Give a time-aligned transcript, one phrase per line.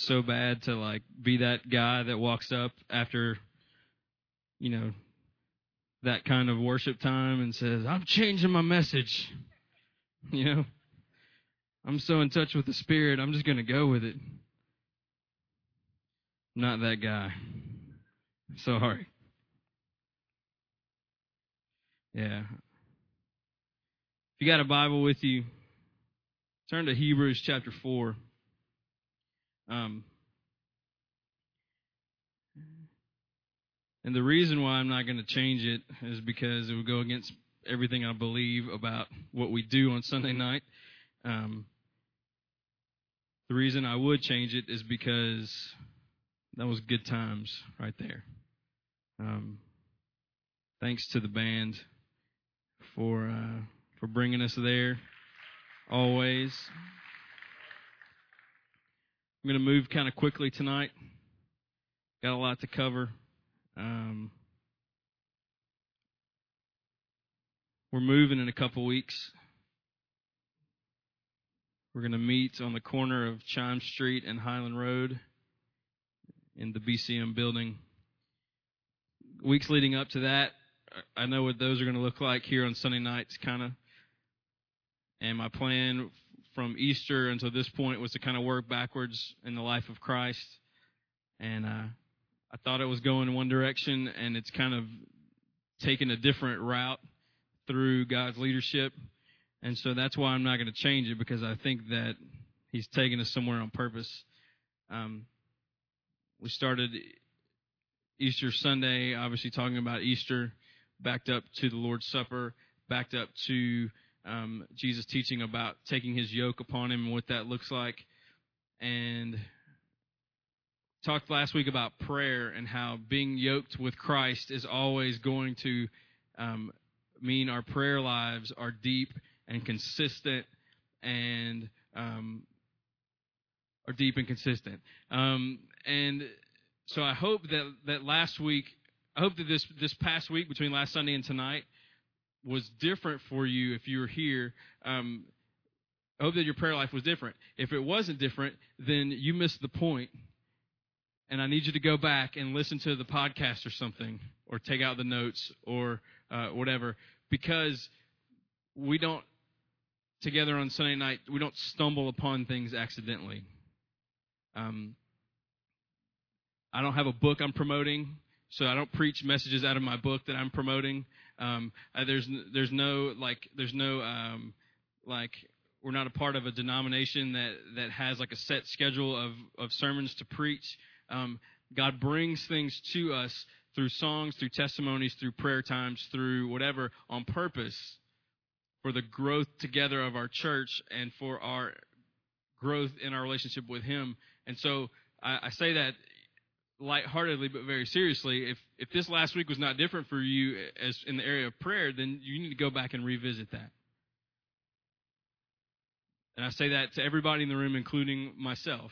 [0.00, 3.38] so bad to like be that guy that walks up after,
[4.58, 4.92] you know,
[6.02, 9.30] that kind of worship time and says, "I'm changing my message."
[10.32, 10.64] You know,
[11.86, 14.16] I'm so in touch with the Spirit, I'm just going to go with it.
[16.54, 17.32] Not that guy.
[18.58, 19.06] Sorry.
[22.12, 22.40] Yeah.
[22.40, 22.46] If
[24.40, 25.44] you got a Bible with you,
[26.68, 28.14] turn to Hebrews chapter 4.
[29.70, 30.04] Um,
[34.04, 36.98] and the reason why I'm not going to change it is because it would go
[36.98, 37.32] against
[37.66, 40.62] everything I believe about what we do on Sunday night.
[41.24, 41.66] Um,
[43.48, 45.52] the reason I would change it is because
[46.56, 48.24] that was good times right there.
[49.20, 49.58] Um,
[50.80, 51.76] thanks to the band
[52.96, 53.60] for uh,
[54.00, 54.98] for bringing us there.
[55.90, 56.52] Always.
[59.42, 60.90] I'm going to move kind of quickly tonight.
[62.22, 63.08] Got a lot to cover.
[63.74, 64.30] Um,
[67.90, 69.30] we're moving in a couple weeks.
[71.94, 75.18] We're going to meet on the corner of Chimes Street and Highland Road
[76.54, 77.78] in the BCM building.
[79.42, 80.50] Weeks leading up to that,
[81.16, 83.70] I know what those are going to look like here on Sunday nights, kind of.
[85.22, 86.10] And my plan
[86.54, 90.00] from Easter until this point was to kind of work backwards in the life of
[90.00, 90.44] Christ.
[91.38, 91.84] And uh,
[92.52, 94.84] I thought it was going in one direction, and it's kind of
[95.80, 97.00] taken a different route
[97.66, 98.92] through God's leadership.
[99.62, 102.14] And so that's why I'm not going to change it because I think that
[102.72, 104.10] He's taking us somewhere on purpose.
[104.90, 105.26] Um,
[106.40, 106.90] we started
[108.18, 110.52] Easter Sunday, obviously talking about Easter,
[111.00, 112.54] backed up to the Lord's Supper,
[112.88, 113.88] backed up to
[114.24, 117.96] um, Jesus teaching about taking His yoke upon Him and what that looks like,
[118.80, 119.36] and
[121.04, 125.88] talked last week about prayer and how being yoked with Christ is always going to
[126.38, 126.72] um,
[127.20, 129.08] mean our prayer lives are deep
[129.48, 130.46] and consistent
[131.02, 132.42] and um,
[133.86, 134.80] are deep and consistent.
[135.10, 136.22] Um, and
[136.86, 138.64] so I hope that that last week,
[139.16, 141.64] I hope that this this past week between last Sunday and tonight
[142.44, 144.54] was different for you if you were here.
[144.84, 145.24] Um,
[146.18, 147.36] I hope that your prayer life was different.
[147.56, 150.10] If it wasn't different, then you missed the point.
[151.30, 154.58] And I need you to go back and listen to the podcast or something, or
[154.58, 156.96] take out the notes or uh, whatever,
[157.30, 157.88] because
[158.74, 159.22] we don't
[160.22, 163.42] together on Sunday night, we don't stumble upon things accidentally.
[164.54, 164.96] Um,
[166.72, 168.16] I don't have a book I'm promoting,
[168.50, 171.06] so I don't preach messages out of my book that I'm promoting.
[171.40, 174.54] Um, uh, there's there's no like there's no um,
[175.06, 175.32] like
[175.82, 179.32] we're not a part of a denomination that that has like a set schedule of
[179.58, 180.78] of sermons to preach.
[181.08, 181.40] Um,
[181.74, 187.24] God brings things to us through songs, through testimonies, through prayer times, through whatever on
[187.24, 187.96] purpose
[188.82, 191.72] for the growth together of our church and for our
[192.60, 194.16] growth in our relationship with Him.
[194.46, 194.88] And so
[195.22, 195.94] I, I say that
[196.80, 198.50] lightheartedly but very seriously.
[198.50, 201.58] If if this last week was not different for you as in the area of
[201.60, 203.70] prayer, then you need to go back and revisit that.
[206.36, 208.90] And I say that to everybody in the room, including myself.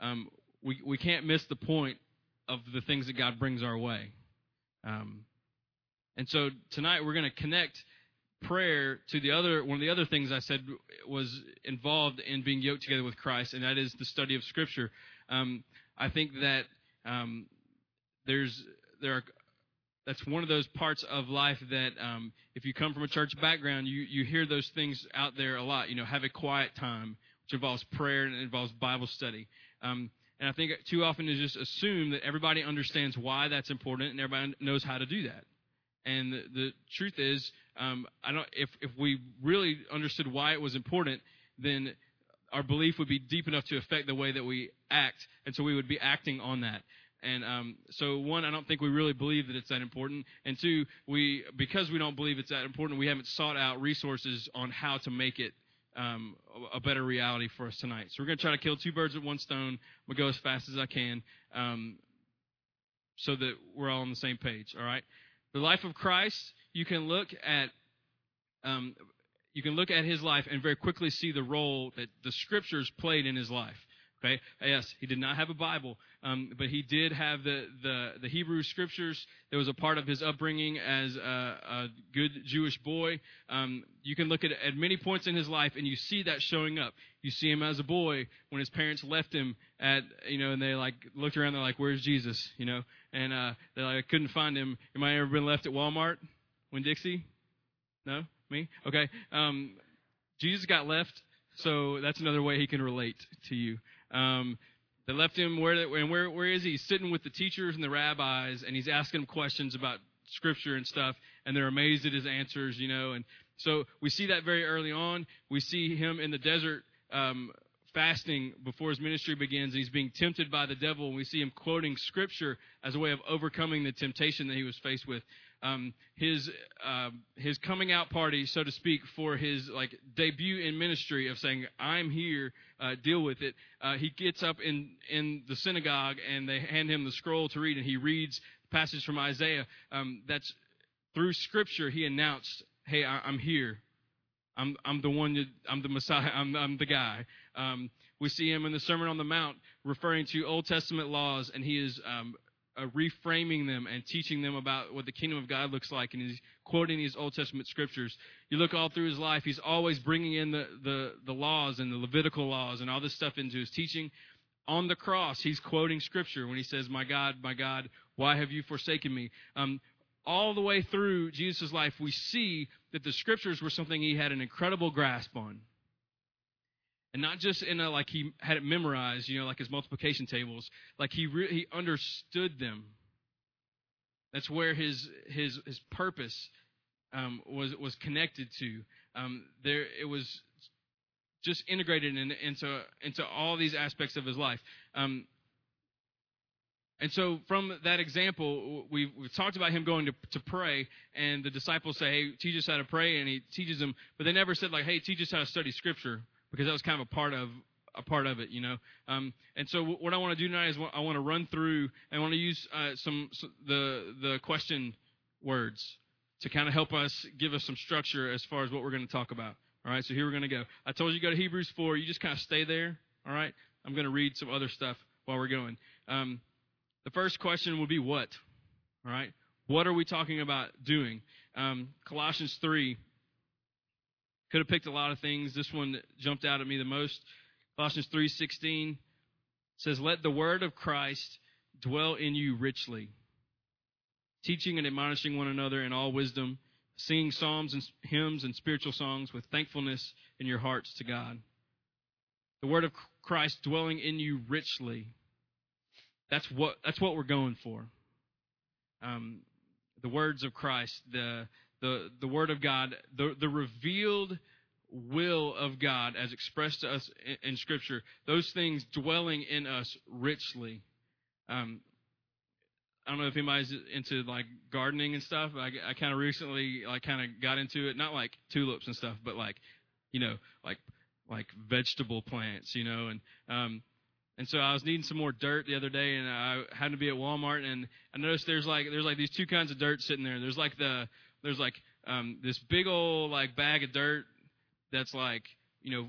[0.00, 0.28] Um,
[0.62, 1.98] we we can't miss the point
[2.48, 4.10] of the things that God brings our way.
[4.84, 5.24] Um,
[6.16, 7.82] and so tonight we're going to connect
[8.42, 10.66] prayer to the other one of the other things I said
[11.08, 14.90] was involved in being yoked together with Christ, and that is the study of Scripture.
[15.28, 15.62] Um,
[15.96, 16.64] I think that
[17.04, 17.46] um,
[18.26, 18.62] there's
[19.00, 19.22] there are
[20.06, 23.30] that's one of those parts of life that um, if you come from a church
[23.40, 25.88] background, you you hear those things out there a lot.
[25.88, 29.46] You know, have a quiet time, which involves prayer and involves Bible study.
[29.82, 30.10] Um,
[30.40, 34.20] and I think too often is just assume that everybody understands why that's important and
[34.20, 35.44] everybody knows how to do that.
[36.06, 38.48] And the, the truth is, um, I don't.
[38.52, 41.20] If if we really understood why it was important,
[41.58, 41.94] then
[42.52, 45.62] our belief would be deep enough to affect the way that we act, and so
[45.62, 46.82] we would be acting on that.
[47.22, 50.58] And um, so, one, I don't think we really believe that it's that important, and
[50.58, 54.70] two, we because we don't believe it's that important, we haven't sought out resources on
[54.70, 55.52] how to make it
[55.96, 56.36] um,
[56.72, 58.06] a better reality for us tonight.
[58.10, 59.78] So we're going to try to kill two birds with one stone.
[60.08, 61.22] We'll go as fast as I can,
[61.54, 61.98] um,
[63.16, 64.74] so that we're all on the same page.
[64.78, 65.02] All right.
[65.52, 67.70] The life of Christ you can look at
[68.64, 68.94] um,
[69.54, 72.90] you can look at his life and very quickly see the role that the scriptures
[72.98, 73.76] played in his life.
[74.22, 74.38] Okay.
[74.60, 78.28] Yes, he did not have a Bible, um, but he did have the, the, the
[78.28, 79.26] Hebrew scriptures.
[79.50, 83.20] That was a part of his upbringing as a, a good Jewish boy.
[83.48, 86.42] Um, you can look at at many points in his life, and you see that
[86.42, 86.92] showing up.
[87.22, 90.60] You see him as a boy when his parents left him at you know, and
[90.60, 91.54] they like looked around.
[91.54, 92.82] They're like, "Where's Jesus?" You know,
[93.14, 94.76] and uh, they like couldn't find him.
[94.94, 96.16] Am I ever been left at Walmart?
[96.70, 97.24] When Dixie?
[98.04, 98.68] No, me.
[98.86, 99.08] Okay.
[99.32, 99.76] Um,
[100.40, 101.22] Jesus got left,
[101.56, 103.16] so that's another way he can relate
[103.48, 103.78] to you.
[104.10, 104.58] Um,
[105.06, 106.72] they left him where, and where, where is he?
[106.72, 109.98] He's sitting with the teachers and the rabbis, and he's asking them questions about
[110.30, 113.12] scripture and stuff, and they're amazed at his answers, you know.
[113.12, 113.24] And
[113.56, 115.26] so we see that very early on.
[115.50, 117.50] We see him in the desert um,
[117.92, 119.74] fasting before his ministry begins.
[119.74, 123.10] He's being tempted by the devil, and we see him quoting scripture as a way
[123.10, 125.22] of overcoming the temptation that he was faced with
[125.62, 126.50] um, his
[126.84, 131.38] uh, his coming out party, so to speak, for his like debut in ministry of
[131.38, 136.16] saying, "I'm here, uh, deal with it." Uh, he gets up in in the synagogue
[136.28, 138.40] and they hand him the scroll to read, and he reads
[138.70, 139.66] passage from Isaiah.
[139.92, 140.52] Um, that's
[141.14, 141.90] through Scripture.
[141.90, 143.78] He announced, "Hey, I, am here.
[144.56, 145.34] I'm I'm the one.
[145.34, 146.30] That, I'm the Messiah.
[146.34, 150.26] I'm I'm the guy." Um, we see him in the Sermon on the Mount referring
[150.26, 152.34] to Old Testament laws, and he is um,
[152.80, 156.14] uh, reframing them and teaching them about what the kingdom of God looks like.
[156.14, 158.16] And he's quoting these Old Testament scriptures.
[158.48, 161.92] You look all through his life, he's always bringing in the, the, the laws and
[161.92, 164.10] the Levitical laws and all this stuff into his teaching.
[164.68, 168.50] On the cross, he's quoting scripture when he says, My God, my God, why have
[168.50, 169.30] you forsaken me?
[169.56, 169.80] Um,
[170.26, 174.32] all the way through Jesus' life, we see that the scriptures were something he had
[174.32, 175.60] an incredible grasp on
[177.12, 180.26] and not just in a like he had it memorized, you know, like his multiplication
[180.26, 180.70] tables.
[180.98, 182.84] Like he re- he understood them.
[184.32, 186.50] That's where his his his purpose
[187.12, 188.82] um, was was connected to.
[189.16, 190.40] Um, there it was
[191.42, 194.60] just integrated in, into into all these aspects of his life.
[194.94, 195.24] Um,
[197.00, 201.42] and so, from that example, we've, we've, talked about him going to, to pray, and
[201.42, 203.94] the disciples say, "Hey, teach us how to pray," and he teaches them.
[204.18, 206.82] But they never said like, "Hey, teach us how to study Scripture." Because that was
[206.82, 207.48] kind of a part of
[207.96, 208.76] a part of it, you know.
[209.08, 211.88] Um, and so what I want to do tonight is I want to run through
[212.10, 214.94] and I want to use uh, some, some the the question
[215.42, 215.96] words
[216.42, 219.06] to kind of help us give us some structure as far as what we're going
[219.06, 219.54] to talk about.
[219.84, 220.62] All right, so here we're going to go.
[220.84, 221.96] I told you to go to Hebrews 4.
[221.96, 222.98] You just kind of stay there.
[223.26, 223.52] All right,
[223.84, 225.76] I'm going to read some other stuff while we're going.
[226.08, 226.40] Um,
[227.04, 228.28] the first question will be what?
[229.06, 229.32] All right,
[229.66, 231.22] what are we talking about doing?
[231.56, 232.96] Um, Colossians 3
[234.50, 235.54] could have picked a lot of things.
[235.54, 237.24] This one jumped out at me the most.
[237.76, 238.98] Colossians 3:16
[239.78, 241.38] says, "Let the word of Christ
[241.80, 243.08] dwell in you richly,
[244.42, 246.58] teaching and admonishing one another in all wisdom,
[246.96, 251.40] singing psalms and hymns and spiritual songs with thankfulness in your hearts to God."
[252.60, 252.92] The word of
[253.22, 255.06] Christ dwelling in you richly.
[256.28, 257.88] That's what that's what we're going for.
[259.02, 259.42] Um,
[260.02, 261.48] the words of Christ, the
[261.80, 264.38] the, the Word of God, the, the revealed
[264.92, 269.96] will of God as expressed to us in, in Scripture, those things dwelling in us
[270.10, 270.82] richly.
[271.48, 271.80] Um,
[273.06, 275.52] I don't know if anybody's into like gardening and stuff.
[275.56, 278.94] I, I kind of recently like kind of got into it, not like tulips and
[278.94, 279.56] stuff, but like,
[280.12, 280.78] you know, like
[281.28, 283.82] like vegetable plants, you know, and um,
[284.38, 286.98] and so I was needing some more dirt the other day, and I happened to
[286.98, 290.00] be at Walmart, and I noticed there's like there's like these two kinds of dirt
[290.00, 290.40] sitting there.
[290.40, 291.08] There's like the
[291.42, 291.74] there's like
[292.06, 294.24] um, this big old like bag of dirt
[294.92, 295.42] that's like
[295.82, 296.08] you know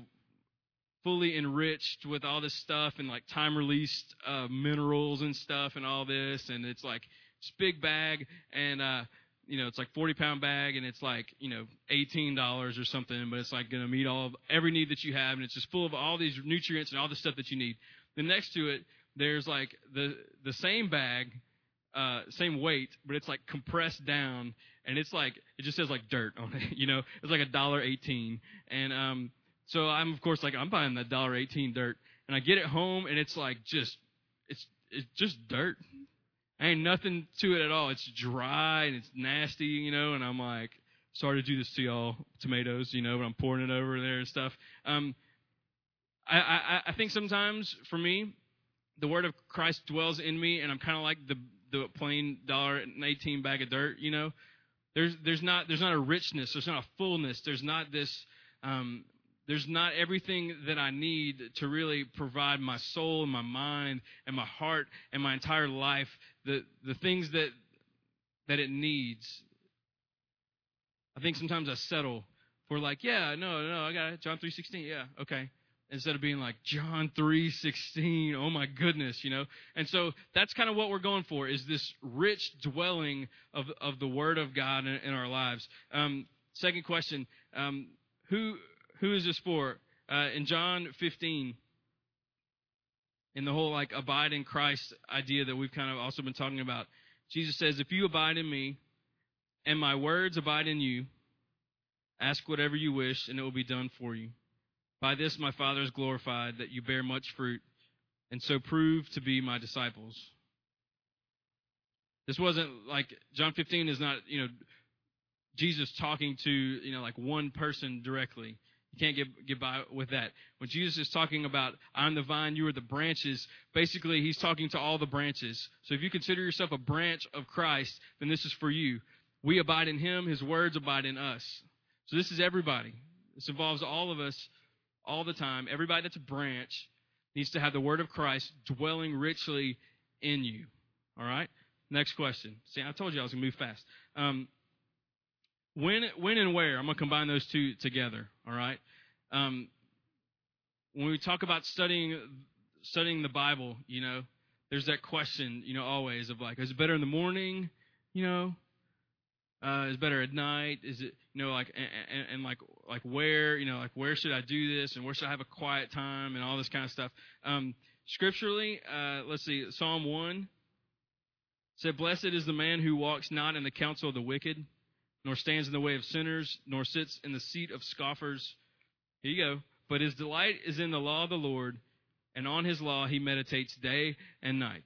[1.04, 5.84] fully enriched with all this stuff and like time released uh, minerals and stuff and
[5.84, 6.48] all this.
[6.48, 7.02] And it's like
[7.40, 9.02] this big bag and uh
[9.46, 12.84] you know it's like 40 pound bag and it's like you know 18 dollars or
[12.84, 15.34] something but it's like going to meet all of, every need that you have.
[15.34, 17.76] And it's just full of all these nutrients and all the stuff that you need.
[18.16, 18.82] Then next to it
[19.16, 21.28] there's like the the same bag
[21.94, 24.54] uh, same weight, but it's like compressed down,
[24.86, 26.62] and it's like it just says like dirt on it.
[26.76, 29.30] You know, it's like a dollar eighteen, and um,
[29.66, 31.96] so I'm of course like I'm buying that dollar eighteen dirt,
[32.28, 33.96] and I get it home, and it's like just
[34.48, 35.76] it's it's just dirt.
[36.60, 37.90] Ain't nothing to it at all.
[37.90, 40.14] It's dry and it's nasty, you know.
[40.14, 40.70] And I'm like,
[41.14, 44.18] sorry to do this to y'all, tomatoes, you know, but I'm pouring it over there
[44.18, 44.52] and stuff.
[44.84, 45.16] Um,
[46.26, 48.34] I, I, I think sometimes for me,
[49.00, 51.36] the word of Christ dwells in me, and I'm kind of like the
[51.72, 53.98] the plain dollar and eighteen bag of dirt.
[53.98, 54.30] You know,
[54.94, 56.52] there's there's not there's not a richness.
[56.52, 57.40] There's not a fullness.
[57.42, 58.26] There's not this.
[58.62, 59.04] Um,
[59.48, 64.36] there's not everything that I need to really provide my soul and my mind and
[64.36, 66.08] my heart and my entire life.
[66.44, 67.48] The the things that
[68.48, 69.42] that it needs.
[71.16, 72.24] I think sometimes I settle
[72.68, 74.20] for like, yeah, no, no, I got it.
[74.20, 75.50] John three sixteen, yeah, okay.
[75.92, 79.44] Instead of being like John 3:16 oh my goodness you know?
[79.76, 84.00] And so that's kind of what we're going for is this rich dwelling of of
[84.00, 85.68] the word of God in, in our lives.
[85.92, 87.88] Um, second question um,
[88.30, 88.56] who
[89.00, 89.78] who is this for?
[90.08, 91.54] Uh, in John 15
[93.34, 96.60] in the whole like abide in Christ idea that we've kind of also been talking
[96.60, 96.86] about
[97.30, 98.78] Jesus says if you abide in me
[99.64, 101.06] and my words abide in you
[102.20, 104.30] ask whatever you wish and it will be done for you
[105.02, 107.60] by this my Father is glorified, that you bear much fruit,
[108.30, 110.16] and so prove to be my disciples.
[112.28, 114.48] This wasn't like John 15 is not, you know,
[115.56, 118.56] Jesus talking to, you know, like one person directly.
[118.92, 120.30] You can't get, get by with that.
[120.58, 124.68] When Jesus is talking about, I'm the vine, you are the branches, basically he's talking
[124.68, 125.68] to all the branches.
[125.82, 129.00] So if you consider yourself a branch of Christ, then this is for you.
[129.42, 131.44] We abide in him, his words abide in us.
[132.06, 132.94] So this is everybody.
[133.34, 134.48] This involves all of us
[135.04, 135.66] all the time.
[135.70, 136.88] Everybody that's a branch
[137.34, 139.78] needs to have the word of Christ dwelling richly
[140.20, 140.66] in you.
[141.18, 141.48] All right?
[141.90, 142.56] Next question.
[142.74, 143.82] See, I told you I was going to move fast.
[144.16, 144.48] Um,
[145.74, 146.78] when, when and where?
[146.78, 148.28] I'm going to combine those two together.
[148.46, 148.78] All right?
[149.30, 149.68] Um,
[150.94, 152.20] when we talk about studying
[152.82, 154.22] studying the Bible, you know,
[154.70, 157.70] there's that question, you know, always of like, is it better in the morning?
[158.12, 158.54] You know,
[159.62, 160.80] uh, is better at night?
[160.82, 162.58] Is it you know like and, and, and, like
[162.88, 165.40] like where you know like where should I do this and where should I have
[165.40, 167.10] a quiet time and all this kind of stuff?
[167.44, 167.74] Um,
[168.06, 170.48] scripturally, uh, let's see, Psalm one
[171.76, 174.64] said, "Blessed is the man who walks not in the counsel of the wicked,
[175.24, 178.54] nor stands in the way of sinners, nor sits in the seat of scoffers."
[179.22, 179.62] Here you go.
[179.88, 181.78] But his delight is in the law of the Lord,
[182.34, 184.82] and on his law he meditates day and night.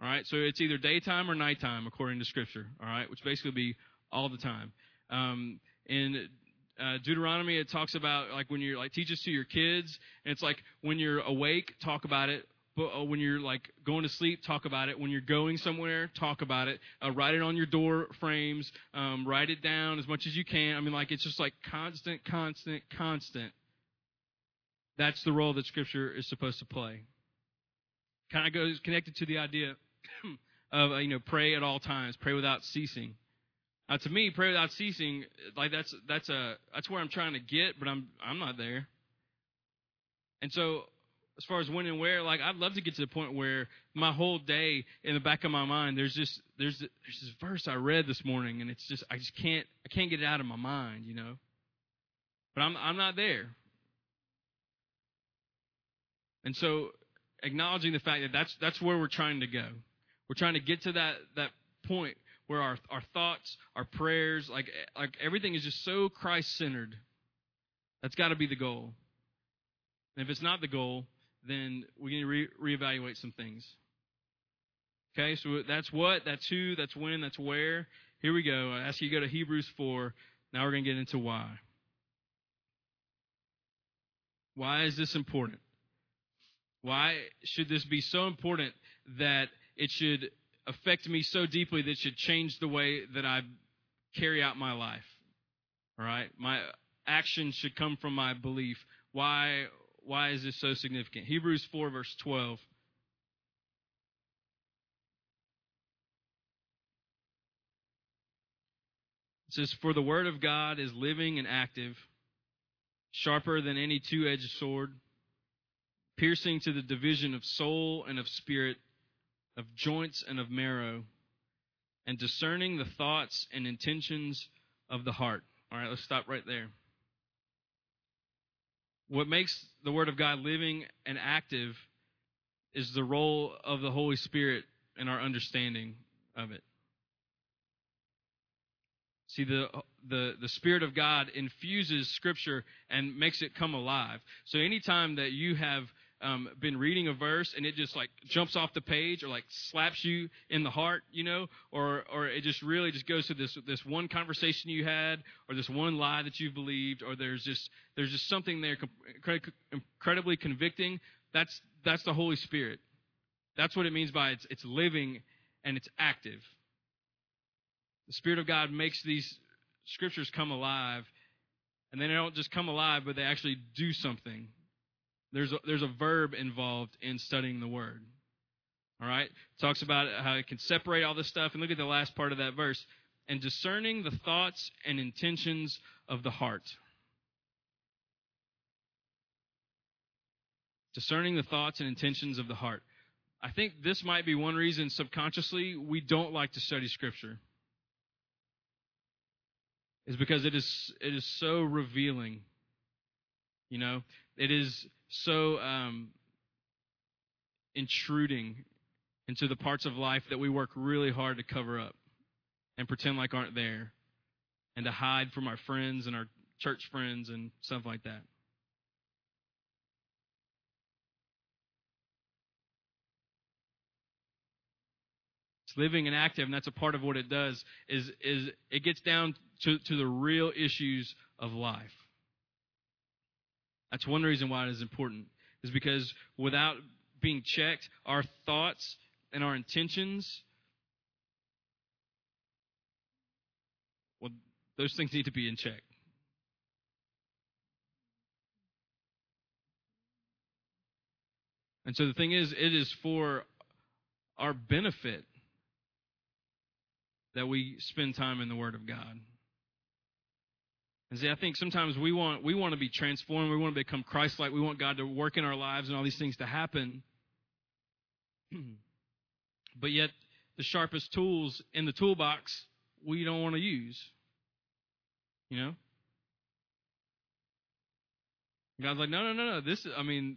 [0.00, 2.66] All right, so it's either daytime or nighttime according to Scripture.
[2.80, 3.76] All right, which basically be
[4.12, 4.72] all the time.
[5.10, 6.28] Um, in
[6.78, 10.42] uh, Deuteronomy, it talks about like when you're like teaches to your kids, and it's
[10.42, 12.46] like when you're awake, talk about it.
[12.76, 14.98] But uh, when you're like going to sleep, talk about it.
[14.98, 16.78] When you're going somewhere, talk about it.
[17.04, 18.70] Uh, write it on your door frames.
[18.94, 20.76] Um, write it down as much as you can.
[20.76, 23.52] I mean, like it's just like constant, constant, constant.
[24.96, 27.00] That's the role that Scripture is supposed to play.
[28.32, 29.74] Kind of goes connected to the idea
[30.72, 33.14] of uh, you know pray at all times, pray without ceasing.
[33.88, 35.24] Now, to me, pray without ceasing,
[35.56, 38.86] like that's that's a that's where I'm trying to get, but I'm I'm not there.
[40.42, 40.82] And so,
[41.38, 43.66] as far as when and where, like I'd love to get to the point where
[43.94, 47.66] my whole day in the back of my mind, there's just there's there's this verse
[47.66, 50.40] I read this morning, and it's just I just can't I can't get it out
[50.40, 51.36] of my mind, you know.
[52.54, 53.46] But I'm I'm not there.
[56.44, 56.90] And so,
[57.42, 59.64] acknowledging the fact that that's that's where we're trying to go.
[60.28, 61.50] We're trying to get to that that
[61.86, 62.18] point
[62.48, 66.96] where our our thoughts, our prayers, like like everything is just so Christ centered.
[68.02, 68.92] That's got to be the goal.
[70.16, 71.06] And if it's not the goal,
[71.46, 73.66] then we need to re- reevaluate some things.
[75.16, 77.86] Okay, so that's what, that's who, that's when, that's where.
[78.20, 78.72] Here we go.
[78.72, 80.14] I ask you to go to Hebrews 4.
[80.52, 81.48] Now we're going to get into why.
[84.54, 85.58] Why is this important?
[86.82, 88.74] Why should this be so important
[89.18, 90.30] that it should
[90.68, 93.40] affect me so deeply that should change the way that I
[94.14, 95.04] carry out my life.
[95.98, 96.28] All right?
[96.38, 96.60] My
[97.06, 98.76] action should come from my belief.
[99.12, 99.64] Why
[100.04, 101.26] why is this so significant?
[101.26, 102.58] Hebrews 4 verse 12.
[109.48, 111.96] It says, For the word of God is living and active,
[113.12, 114.92] sharper than any two edged sword,
[116.18, 118.76] piercing to the division of soul and of spirit
[119.58, 121.02] of joints and of marrow,
[122.06, 124.48] and discerning the thoughts and intentions
[124.88, 125.42] of the heart.
[125.70, 126.68] All right, let's stop right there.
[129.08, 131.74] What makes the Word of God living and active
[132.74, 134.64] is the role of the Holy Spirit
[134.96, 135.96] in our understanding
[136.36, 136.62] of it.
[139.28, 139.66] See, the,
[140.08, 144.20] the, the Spirit of God infuses Scripture and makes it come alive.
[144.46, 145.84] So anytime that you have
[146.20, 149.44] um, been reading a verse and it just like jumps off the page or like
[149.70, 153.34] slaps you in the heart, you know, or or it just really just goes to
[153.34, 157.42] this this one conversation you had or this one lie that you've believed or there's
[157.44, 158.76] just there's just something there
[159.72, 160.98] incredibly convicting.
[161.32, 162.80] That's that's the Holy Spirit.
[163.56, 165.20] That's what it means by it's it's living
[165.64, 166.40] and it's active.
[168.08, 169.38] The Spirit of God makes these
[169.84, 171.04] scriptures come alive,
[171.92, 174.48] and they don't just come alive, but they actually do something
[175.32, 178.00] there's a, there's a verb involved in studying the word.
[179.00, 179.26] All right?
[179.26, 181.52] It talks about how it can separate all this stuff.
[181.52, 182.84] And look at the last part of that verse.
[183.28, 186.62] And discerning the thoughts and intentions of the heart.
[190.98, 192.82] discerning the thoughts and intentions of the heart.
[193.40, 197.38] I think this might be one reason subconsciously we don't like to study Scripture.
[200.08, 202.40] Is because it is it is so revealing.
[203.70, 204.02] You know,
[204.36, 206.08] it is so um,
[207.74, 208.56] intruding
[209.28, 211.94] into the parts of life that we work really hard to cover up
[212.78, 213.92] and pretend like aren't there
[214.76, 216.26] and to hide from our friends and our
[216.60, 218.22] church friends and stuff like that.
[225.66, 227.62] It's living and active, and that's a part of what it does.
[227.88, 229.34] Is is it gets down
[229.64, 231.92] to, to the real issues of life.
[233.90, 235.26] That's one reason why it is important.
[235.64, 236.76] Is because without
[237.20, 238.96] being checked, our thoughts
[239.32, 240.42] and our intentions,
[244.20, 244.30] well,
[244.76, 245.82] those things need to be in check.
[251.86, 253.44] And so the thing is, it is for
[254.36, 255.24] our benefit
[257.34, 259.20] that we spend time in the Word of God.
[261.10, 263.50] And see, I think sometimes we want we want to be transformed.
[263.50, 264.52] We want to become Christ-like.
[264.52, 267.02] We want God to work in our lives and all these things to happen.
[269.80, 270.10] but yet,
[270.58, 272.66] the sharpest tools in the toolbox
[273.06, 273.98] we don't want to use.
[275.50, 275.74] You know.
[278.80, 279.60] God's like, no, no, no, no.
[279.60, 280.36] This, is, I mean,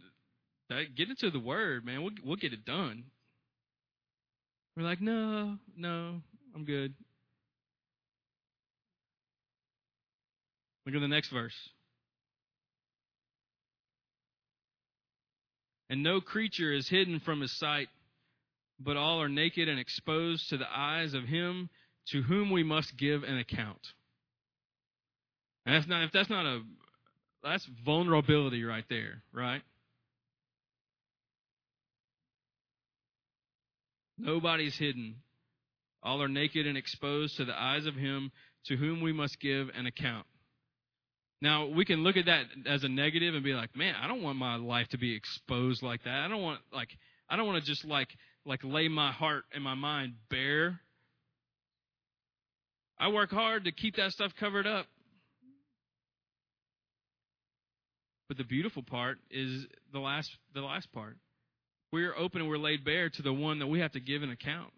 [0.96, 2.02] get into the Word, man.
[2.02, 3.04] We'll we'll get it done.
[4.76, 6.22] We're like, no, no,
[6.54, 6.94] I'm good.
[10.84, 11.56] Look at the next verse.
[15.88, 17.88] And no creature is hidden from his sight,
[18.80, 21.68] but all are naked and exposed to the eyes of him
[22.08, 23.92] to whom we must give an account.
[25.66, 26.62] And that's not if that's not a
[27.44, 29.62] that's vulnerability right there, right?
[34.18, 35.16] Nobody's hidden.
[36.02, 38.32] All are naked and exposed to the eyes of him
[38.66, 40.26] to whom we must give an account.
[41.42, 44.22] Now, we can look at that as a negative and be like, man, I don't
[44.22, 46.20] want my life to be exposed like that.
[46.20, 46.90] I don't want, like,
[47.28, 48.10] I don't want to just, like,
[48.46, 50.78] like lay my heart and my mind bare.
[52.96, 54.86] I work hard to keep that stuff covered up.
[58.28, 61.16] But the beautiful part is the last, the last part.
[61.90, 64.30] We're open and we're laid bare to the one that we have to give an
[64.30, 64.72] account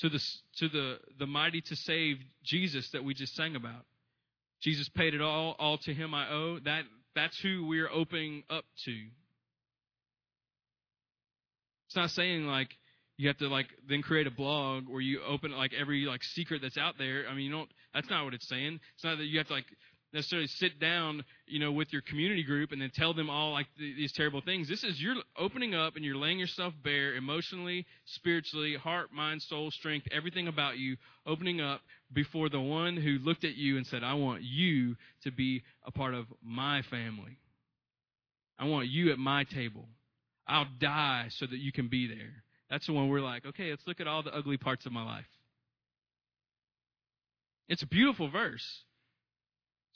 [0.00, 0.20] to the,
[0.58, 3.86] to the, the mighty to save Jesus that we just sang about.
[4.62, 6.58] Jesus paid it all, all to him I owe.
[6.64, 6.82] That,
[7.14, 8.92] that's who we're opening up to.
[11.86, 12.68] It's not saying like
[13.16, 16.60] you have to like then create a blog where you open like every like secret
[16.62, 17.24] that's out there.
[17.28, 18.78] I mean, you don't, that's not what it's saying.
[18.94, 19.66] It's not that you have to like
[20.12, 23.66] necessarily sit down, you know, with your community group and then tell them all like
[23.78, 24.68] th- these terrible things.
[24.68, 29.70] This is you're opening up and you're laying yourself bare emotionally, spiritually, heart, mind, soul,
[29.70, 31.80] strength, everything about you, opening up
[32.12, 35.90] before the one who looked at you and said, I want you to be a
[35.90, 37.38] part of my family.
[38.58, 39.88] I want you at my table.
[40.46, 42.42] I'll die so that you can be there.
[42.70, 45.04] That's the one we're like, okay, let's look at all the ugly parts of my
[45.04, 45.26] life.
[47.68, 48.66] It's a beautiful verse.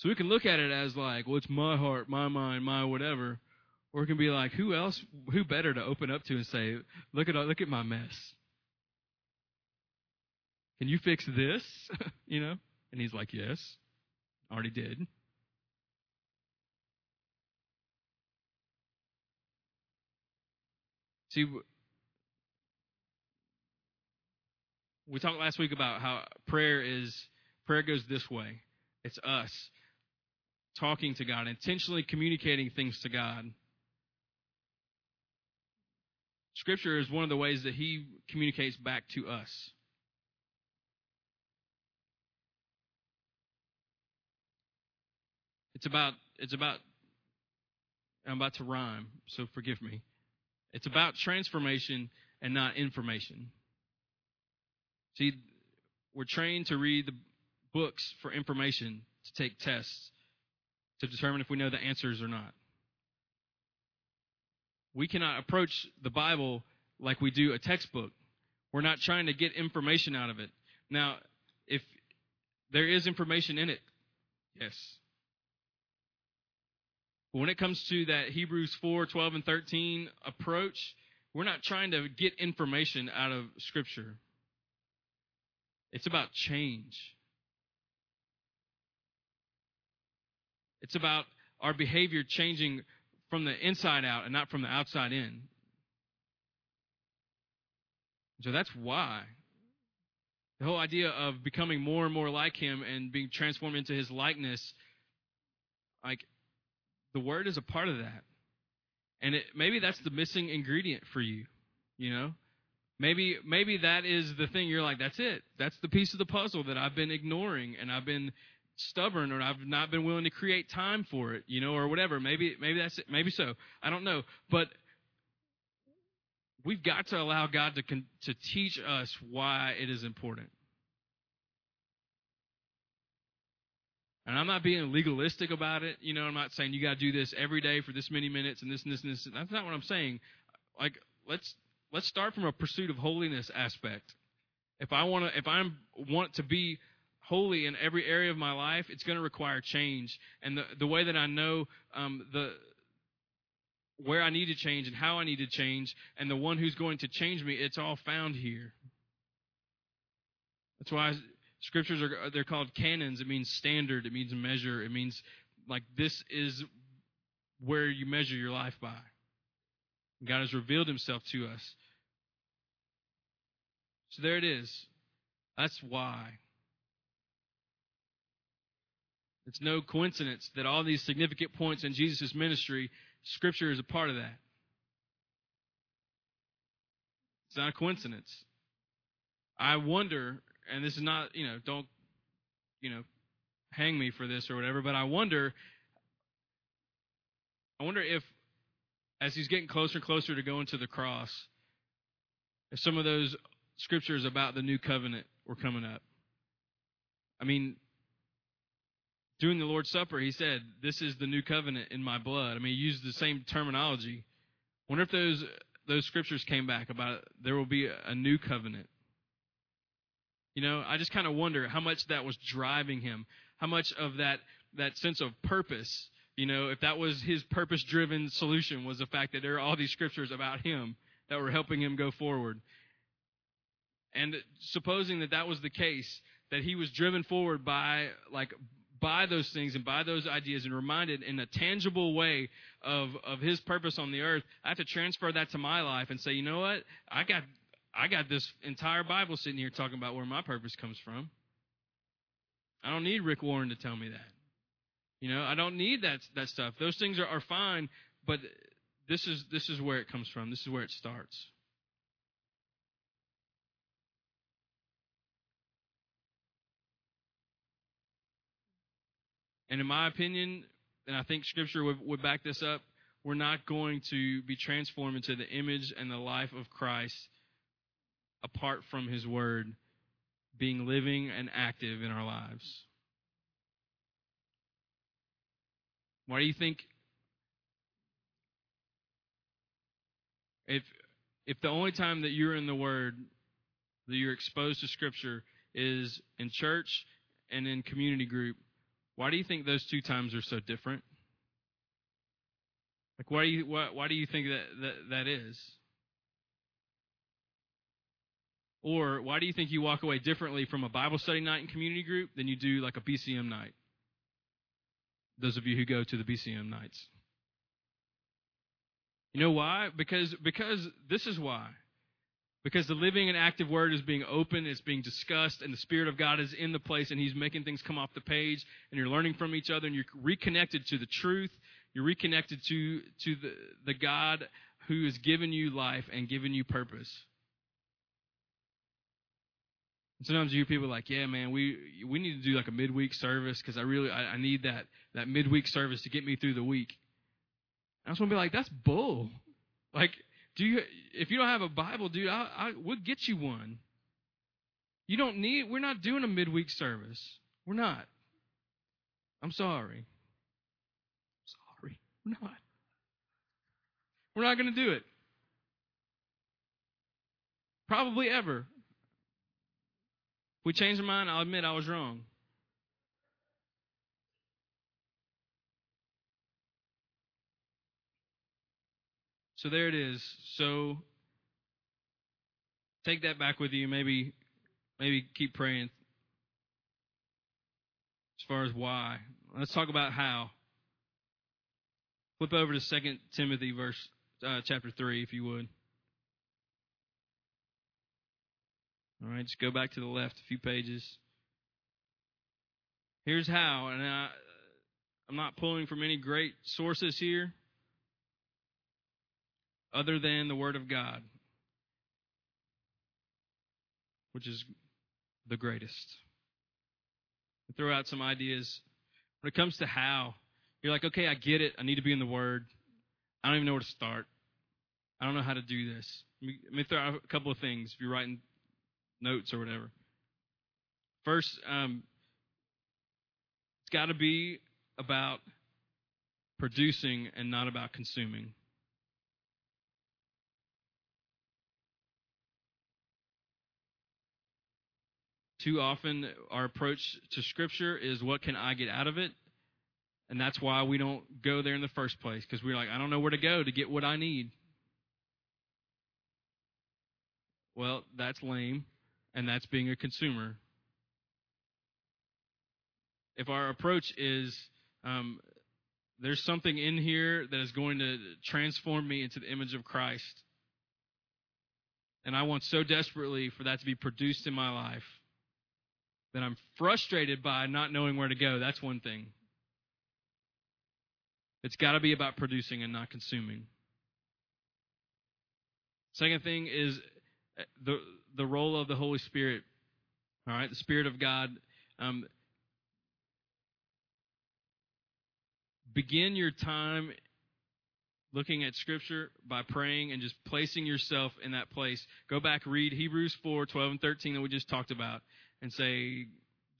[0.02, 2.84] So we can look at it as like, well, it's my heart, my mind, my
[2.84, 3.38] whatever.
[3.92, 6.74] Or it can be like, who else, who better to open up to and say,
[7.12, 8.10] look at, look at my mess.
[10.80, 11.62] Can you fix this?
[12.26, 12.54] you know?
[12.90, 13.60] And he's like, yes,
[14.50, 15.06] already did.
[21.28, 21.46] See,
[25.06, 27.16] we talked last week about how prayer is,
[27.68, 28.62] prayer goes this way.
[29.04, 29.50] It's us
[30.78, 33.44] talking to God, intentionally communicating things to God.
[36.54, 39.70] Scripture is one of the ways that He communicates back to us.
[45.74, 46.78] It's about, it's about,
[48.26, 50.02] I'm about to rhyme, so forgive me.
[50.72, 52.08] It's about transformation
[52.40, 53.50] and not information.
[55.16, 55.32] See,
[56.14, 57.14] we're trained to read the
[57.74, 60.11] books for information, to take tests
[61.02, 62.52] to determine if we know the answers or not.
[64.94, 66.62] We cannot approach the Bible
[67.00, 68.12] like we do a textbook.
[68.72, 70.50] We're not trying to get information out of it.
[70.90, 71.16] Now,
[71.66, 71.82] if
[72.72, 73.80] there is information in it,
[74.60, 74.74] yes.
[77.32, 80.78] But when it comes to that Hebrews 4, 12, and 13 approach,
[81.34, 84.14] we're not trying to get information out of Scripture.
[85.92, 86.96] It's about change.
[90.82, 91.24] It's about
[91.60, 92.82] our behavior changing
[93.30, 95.42] from the inside out and not from the outside in.
[98.42, 99.22] So that's why.
[100.58, 104.10] The whole idea of becoming more and more like him and being transformed into his
[104.10, 104.74] likeness,
[106.04, 106.20] like
[107.14, 108.22] the word is a part of that.
[109.22, 111.46] And it, maybe that's the missing ingredient for you,
[111.96, 112.32] you know?
[112.98, 115.42] Maybe maybe that is the thing you're like that's it.
[115.58, 118.30] That's the piece of the puzzle that I've been ignoring and I've been
[118.76, 122.20] stubborn or I've not been willing to create time for it, you know, or whatever.
[122.20, 123.06] Maybe maybe that's it.
[123.10, 123.54] Maybe so.
[123.82, 124.22] I don't know.
[124.50, 124.68] But
[126.64, 130.48] we've got to allow God to con- to teach us why it is important.
[134.26, 135.96] And I'm not being legalistic about it.
[136.00, 138.28] You know, I'm not saying you got to do this every day for this many
[138.28, 139.28] minutes and this and this and this.
[139.34, 140.20] That's not what I'm saying.
[140.78, 140.94] Like,
[141.28, 141.54] let's
[141.92, 144.14] let's start from a pursuit of holiness aspect.
[144.78, 145.62] If I want to, if I
[146.08, 146.78] want to be
[147.32, 150.18] holy in every area of my life, it's going to require change.
[150.42, 151.64] And the the way that I know
[151.94, 152.52] um, the
[154.04, 156.74] where I need to change and how I need to change, and the one who's
[156.74, 158.74] going to change me, it's all found here.
[160.78, 161.14] That's why
[161.60, 163.22] scriptures are they're called canons.
[163.22, 164.04] It means standard.
[164.04, 164.82] It means measure.
[164.82, 165.22] It means
[165.66, 166.62] like this is
[167.64, 169.02] where you measure your life by.
[170.22, 171.74] God has revealed Himself to us.
[174.10, 174.70] So there it is.
[175.56, 176.38] That's why.
[179.46, 182.90] It's no coincidence that all these significant points in Jesus' ministry,
[183.24, 184.34] Scripture is a part of that.
[187.48, 188.32] It's not a coincidence.
[189.58, 191.86] I wonder, and this is not, you know, don't,
[192.80, 193.02] you know,
[193.72, 195.52] hang me for this or whatever, but I wonder,
[197.80, 198.22] I wonder if,
[199.20, 201.30] as he's getting closer and closer to going to the cross,
[202.70, 203.36] if some of those
[203.76, 206.00] scriptures about the new covenant were coming up.
[207.40, 207.76] I mean,
[209.42, 212.56] during the Lord's Supper, he said, This is the new covenant in my blood.
[212.56, 214.22] I mean, he used the same terminology.
[214.88, 215.44] wonder if those
[215.88, 218.88] those scriptures came back about there will be a new covenant.
[220.54, 223.26] You know, I just kind of wonder how much that was driving him,
[223.56, 224.38] how much of that
[224.76, 229.06] that sense of purpose, you know, if that was his purpose driven solution was the
[229.06, 230.94] fact that there are all these scriptures about him
[231.28, 232.60] that were helping him go forward.
[234.14, 236.20] And supposing that that was the case,
[236.52, 238.52] that he was driven forward by like
[239.02, 242.48] by those things and by those ideas and reminded in a tangible way
[242.82, 246.08] of of his purpose on the earth, I have to transfer that to my life
[246.08, 246.84] and say, you know what?
[247.10, 247.42] I got
[247.94, 251.28] I got this entire Bible sitting here talking about where my purpose comes from.
[252.82, 254.20] I don't need Rick Warren to tell me that.
[255.20, 256.74] You know, I don't need that that stuff.
[256.78, 257.88] Those things are, are fine,
[258.26, 258.38] but
[259.08, 260.48] this is this is where it comes from.
[260.48, 261.36] This is where it starts.
[269.72, 270.64] And in my opinion,
[271.06, 272.82] and I think Scripture would, would back this up,
[273.24, 277.16] we're not going to be transformed into the image and the life of Christ
[278.44, 279.72] apart from His Word
[280.58, 282.84] being living and active in our lives.
[286.26, 286.76] Why do you think
[290.68, 290.82] if
[291.46, 293.16] if the only time that you're in the Word
[294.06, 295.42] that you're exposed to Scripture
[295.74, 297.06] is in church
[297.50, 298.56] and in community group,
[299.22, 301.04] why do you think those two times are so different?
[303.18, 305.56] Like, why do you why, why do you think that, that that is?
[308.82, 311.68] Or why do you think you walk away differently from a Bible study night and
[311.68, 313.74] community group than you do like a BCM night?
[315.38, 317.00] Those of you who go to the BCM nights.
[319.34, 319.90] You know why?
[319.96, 321.68] Because because this is why.
[322.64, 326.06] Because the living and active word is being open, it's being discussed, and the Spirit
[326.06, 328.98] of God is in the place, and He's making things come off the page, and
[328.98, 331.50] you're learning from each other, and you're reconnected to the truth.
[331.92, 333.52] You're reconnected to, to the,
[333.86, 334.46] the God
[334.86, 337.10] who has given you life and given you purpose.
[340.18, 341.76] And sometimes you hear people like, "Yeah, man, we
[342.08, 344.84] we need to do like a midweek service because I really I, I need that
[345.14, 346.94] that midweek service to get me through the week."
[348.06, 349.28] I just want to be like, "That's bull."
[349.92, 350.12] Like
[350.56, 350.80] do you?
[351.14, 353.78] If you don't have a Bible, dude, I, I we'll get you one.
[355.06, 355.70] You don't need.
[355.70, 357.20] We're not doing a midweek service.
[357.66, 358.06] We're not.
[359.42, 360.04] I'm sorry.
[361.44, 362.56] Sorry, we're not.
[364.34, 365.02] We're not going to do it.
[367.88, 368.60] Probably ever.
[368.60, 372.20] If we change our mind, I'll admit I was wrong.
[379.62, 380.20] So there it is.
[380.56, 380.96] So
[383.04, 383.86] take that back with you.
[383.86, 384.32] Maybe
[384.98, 385.88] maybe keep praying
[388.40, 389.18] as far as why.
[389.56, 390.50] Let's talk about how.
[392.38, 393.96] Flip over to Second Timothy verse
[394.44, 395.68] uh, chapter three, if you would.
[399.22, 401.04] All right, just go back to the left a few pages.
[403.24, 404.26] Here's how, and I,
[405.28, 407.54] I'm not pulling from any great sources here
[409.94, 411.22] other than the Word of God,
[414.32, 414.64] which is
[415.48, 416.16] the greatest.
[417.70, 418.80] I throw out some ideas.
[419.40, 420.34] When it comes to how,
[420.82, 421.74] you're like, okay, I get it.
[421.78, 422.66] I need to be in the Word.
[423.42, 424.26] I don't even know where to start.
[425.20, 426.22] I don't know how to do this.
[426.42, 428.38] Let me, throw out a couple of things if you're writing
[429.20, 429.90] notes or whatever.
[431.24, 432.02] First, um,
[433.82, 434.58] it's got to be
[434.98, 435.38] about
[436.58, 438.52] producing and not about consuming.
[445.64, 447.00] Too often, our approach
[447.32, 449.30] to Scripture is what can I get out of it?
[450.28, 452.98] And that's why we don't go there in the first place, because we're like, I
[452.98, 454.50] don't know where to go to get what I need.
[457.74, 458.84] Well, that's lame
[459.34, 460.56] and that's being a consumer.
[463.36, 464.58] If our approach is
[465.04, 465.38] um,
[466.20, 470.42] there's something in here that is going to transform me into the image of Christ,
[472.24, 475.02] and I want so desperately for that to be produced in my life,
[476.34, 478.58] that I'm frustrated by not knowing where to go.
[478.58, 479.26] That's one thing.
[481.62, 483.66] It's got to be about producing and not consuming.
[486.14, 486.98] Second thing is
[487.58, 487.98] uh, the
[488.36, 489.62] the role of the Holy Spirit.
[490.48, 491.50] All right, the Spirit of God.
[491.98, 492.26] Um,
[495.94, 497.12] begin your time
[498.32, 502.04] looking at Scripture by praying and just placing yourself in that place.
[502.28, 505.20] Go back, read Hebrews 4 12 and 13 that we just talked about,
[505.62, 506.26] and say,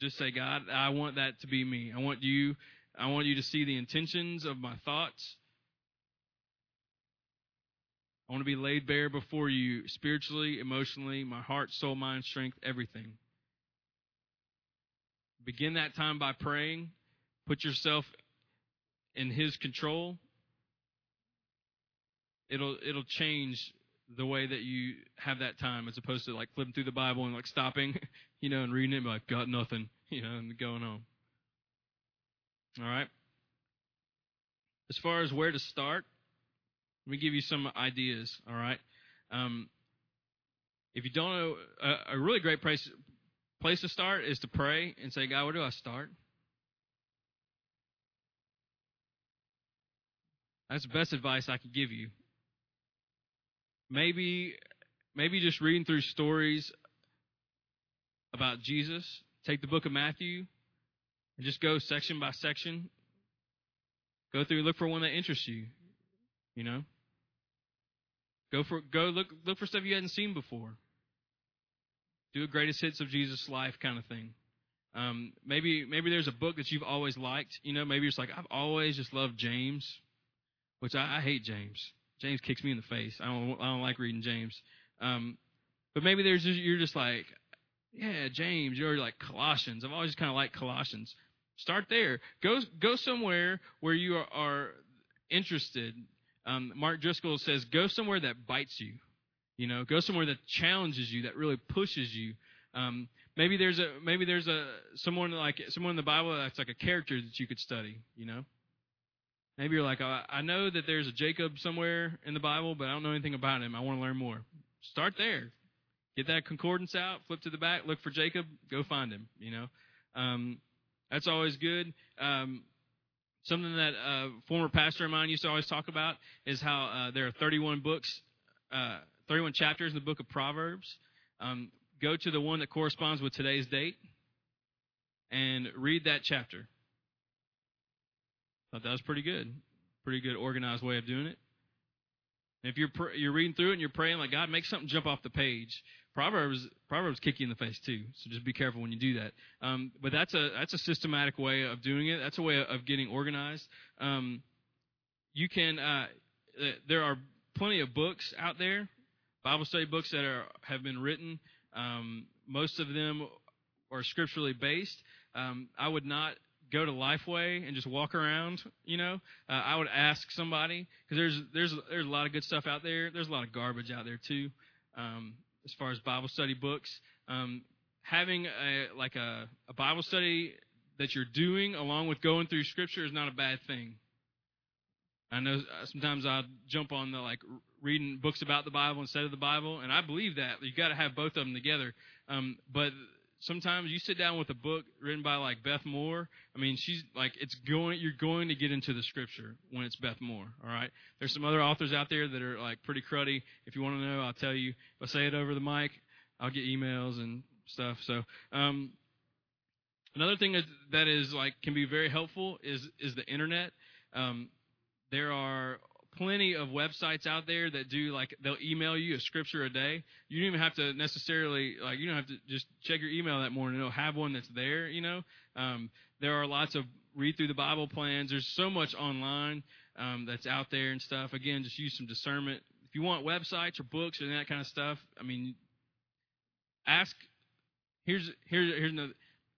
[0.00, 1.92] just say, God, I want that to be me.
[1.96, 2.56] I want you.
[2.98, 5.36] I want you to see the intentions of my thoughts.
[8.28, 12.58] I want to be laid bare before you spiritually, emotionally, my heart, soul, mind, strength,
[12.62, 13.12] everything.
[15.44, 16.90] Begin that time by praying.
[17.46, 18.04] Put yourself
[19.14, 20.18] in His control.
[22.48, 23.72] It'll it'll change
[24.16, 27.24] the way that you have that time as opposed to like flipping through the Bible
[27.24, 27.94] and like stopping,
[28.42, 31.00] you know, and reading it and like got nothing, you know, and going on.
[32.80, 33.08] All right.
[34.90, 36.04] As far as where to start,
[37.06, 38.78] let me give you some ideas, all right?
[39.30, 39.70] Um,
[40.94, 42.86] if you don't know, a, a really great place,
[43.60, 46.10] place to start is to pray and say, God, where do I start?
[50.68, 52.08] That's the best advice I could give you.
[53.90, 54.54] Maybe,
[55.14, 56.70] maybe just reading through stories
[58.34, 59.04] about Jesus.
[59.46, 60.44] Take the book of Matthew
[61.36, 62.88] and just go section by section.
[64.32, 65.66] Go through, look for one that interests you.
[66.54, 66.82] You know,
[68.52, 70.70] go for go look look for stuff you hadn't seen before.
[72.34, 74.30] Do a greatest hits of Jesus' life kind of thing.
[74.94, 77.58] Um, maybe maybe there's a book that you've always liked.
[77.62, 79.86] You know, maybe it's like I've always just loved James,
[80.80, 81.82] which I, I hate James.
[82.20, 83.14] James kicks me in the face.
[83.20, 84.54] I don't I don't like reading James.
[85.00, 85.38] Um,
[85.94, 87.26] but maybe there's just, you're just like,
[87.92, 88.78] yeah, James.
[88.78, 89.84] You're like Colossians.
[89.84, 91.14] I've always kind of liked Colossians.
[91.56, 92.20] Start there.
[92.42, 94.68] Go go somewhere where you are, are
[95.30, 95.94] interested
[96.46, 98.94] um, Mark Driscoll says, go somewhere that bites you.
[99.56, 102.34] You know, go somewhere that challenges you, that really pushes you.
[102.74, 106.70] Um, maybe there's a maybe there's a someone like someone in the Bible that's like
[106.70, 108.00] a character that you could study.
[108.16, 108.44] You know,
[109.58, 112.88] maybe you're like, I, I know that there's a Jacob somewhere in the Bible, but
[112.88, 113.74] I don't know anything about him.
[113.74, 114.40] I want to learn more.
[114.80, 115.52] Start there.
[116.16, 119.28] Get that concordance out, flip to the back, look for Jacob, go find him.
[119.38, 119.66] You know,
[120.14, 120.58] um,
[121.10, 121.92] that's always good.
[122.20, 122.64] Um,
[123.44, 126.14] Something that a former pastor of mine used to always talk about
[126.46, 128.20] is how uh, there are 31 books,
[128.72, 128.98] uh,
[129.28, 130.86] 31 chapters in the book of Proverbs.
[131.40, 133.96] Um, go to the one that corresponds with today's date
[135.32, 136.68] and read that chapter.
[138.70, 139.52] Thought that was pretty good.
[140.04, 141.38] Pretty good organized way of doing it.
[142.62, 145.20] if you're you're reading through it and you're praying like God, make something jump off
[145.24, 145.82] the page.
[146.14, 149.14] Proverbs Proverbs kick you in the face too, so just be careful when you do
[149.20, 149.32] that.
[149.62, 152.18] Um, but that's a that's a systematic way of doing it.
[152.18, 153.66] That's a way of getting organized.
[154.00, 154.42] Um,
[155.32, 156.06] you can uh,
[156.88, 157.16] there are
[157.56, 158.88] plenty of books out there,
[159.42, 161.40] Bible study books that are have been written.
[161.74, 163.26] Um, most of them
[163.90, 165.02] are scripturally based.
[165.34, 166.34] Um, I would not
[166.72, 168.62] go to Lifeway and just walk around.
[168.84, 172.44] You know, uh, I would ask somebody because there's there's there's a lot of good
[172.44, 173.10] stuff out there.
[173.10, 174.50] There's a lot of garbage out there too.
[174.96, 176.90] Um, as far as Bible study books.
[177.28, 177.62] Um,
[178.02, 180.54] having a, like a, a Bible study
[180.98, 183.94] that you're doing along with going through Scripture is not a bad thing.
[185.30, 187.38] I know uh, sometimes I'll jump on the like
[187.80, 190.88] reading books about the Bible instead of the Bible, and I believe that you got
[190.88, 191.94] to have both of them together.
[192.28, 192.92] Um, but
[193.42, 196.28] sometimes you sit down with a book written by like Beth Moore.
[196.56, 198.00] I mean, she's like it's going.
[198.00, 200.46] You're going to get into the Scripture when it's Beth Moore.
[200.64, 200.90] All right.
[201.18, 203.42] There's some other authors out there that are like pretty cruddy.
[203.66, 204.70] If you want to know, I'll tell you.
[204.70, 205.92] If I say it over the mic,
[206.40, 207.98] I'll get emails and stuff.
[208.02, 208.22] So.
[208.52, 208.92] Um,
[210.14, 213.70] Another thing that, that is like can be very helpful is is the internet.
[214.14, 214.50] Um,
[215.10, 215.78] there are
[216.16, 220.04] plenty of websites out there that do like they'll email you a scripture a day.
[220.28, 223.40] You don't even have to necessarily like you don't have to just check your email
[223.40, 223.78] that morning.
[223.78, 224.88] It'll have one that's there.
[224.88, 225.22] You know,
[225.56, 226.84] um, there are lots of
[227.16, 228.30] read through the Bible plans.
[228.30, 229.62] There's so much online
[229.96, 231.32] um, that's out there and stuff.
[231.32, 232.62] Again, just use some discernment.
[232.88, 235.54] If you want websites or books and that kind of stuff, I mean,
[236.86, 237.14] ask.
[238.04, 239.12] Here's here's here's another.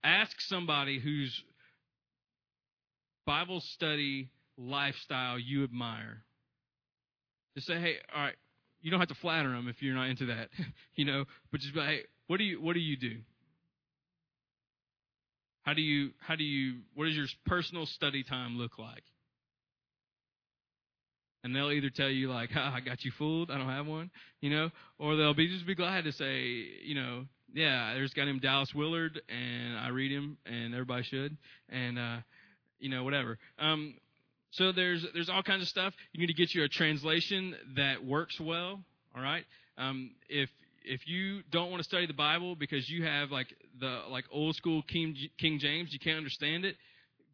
[0.04, 1.42] Ask somebody whose
[3.26, 6.22] Bible study lifestyle you admire.
[7.54, 8.34] Just say, hey, all right,
[8.80, 10.48] you don't have to flatter them if you're not into that,
[10.94, 13.16] you know, but just be like, hey, what do you what do you do?
[15.62, 19.02] How do you how do you what does your personal study time look like?
[21.42, 24.10] And they'll either tell you like, ah, I got you fooled, I don't have one,
[24.40, 26.42] you know, or they'll be just be glad to say,
[26.82, 31.04] you know, yeah, there's a guy named Dallas Willard, and I read him, and everybody
[31.04, 31.36] should,
[31.68, 32.16] and uh,
[32.78, 33.38] you know, whatever.
[33.58, 33.94] Um,
[34.54, 35.94] so there's there's all kinds of stuff.
[36.12, 38.80] You need to get you a translation that works well.
[39.16, 39.44] All right.
[39.78, 40.48] Um, if
[40.84, 43.48] if you don't want to study the Bible because you have like
[43.80, 46.76] the like old school King King James, you can't understand it.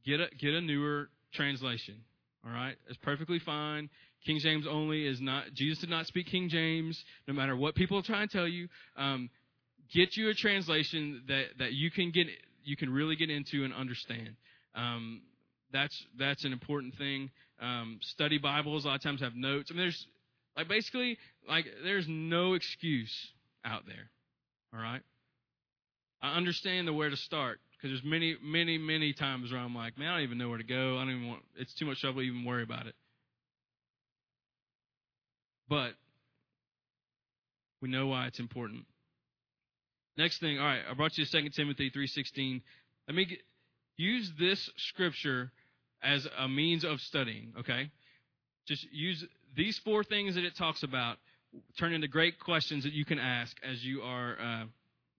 [0.07, 1.97] Get a get a newer translation.
[2.45, 3.91] All right, it's perfectly fine.
[4.27, 5.53] King James only is not.
[5.55, 7.03] Jesus did not speak King James.
[7.27, 9.31] No matter what people try and tell you, um,
[9.95, 12.27] get you a translation that, that you can get
[12.65, 14.37] you can really get into and understand.
[14.75, 15.23] Um,
[15.73, 17.31] that's that's an important thing.
[17.61, 19.71] Um, study Bibles a lot of times have notes.
[19.71, 20.07] I mean, there's
[20.57, 23.15] like basically like there's no excuse
[23.65, 24.11] out there.
[24.75, 25.03] All right.
[26.23, 29.99] I understand the where to start because there's many many many times where I'm like,
[29.99, 30.97] man, I don't even know where to go.
[30.99, 31.43] I don't even want.
[31.57, 32.95] It's too much trouble to even worry about it.
[35.69, 35.93] But
[37.81, 38.85] we know why it's important.
[40.17, 42.61] Next thing, all right, I brought you to 2 Timothy 3.16.
[43.07, 43.39] Let me get,
[43.97, 45.53] use this scripture
[46.03, 47.91] as a means of studying, okay?
[48.67, 49.25] Just use
[49.57, 51.17] these four things that it talks about,
[51.79, 54.65] turn into great questions that you can ask as you are uh,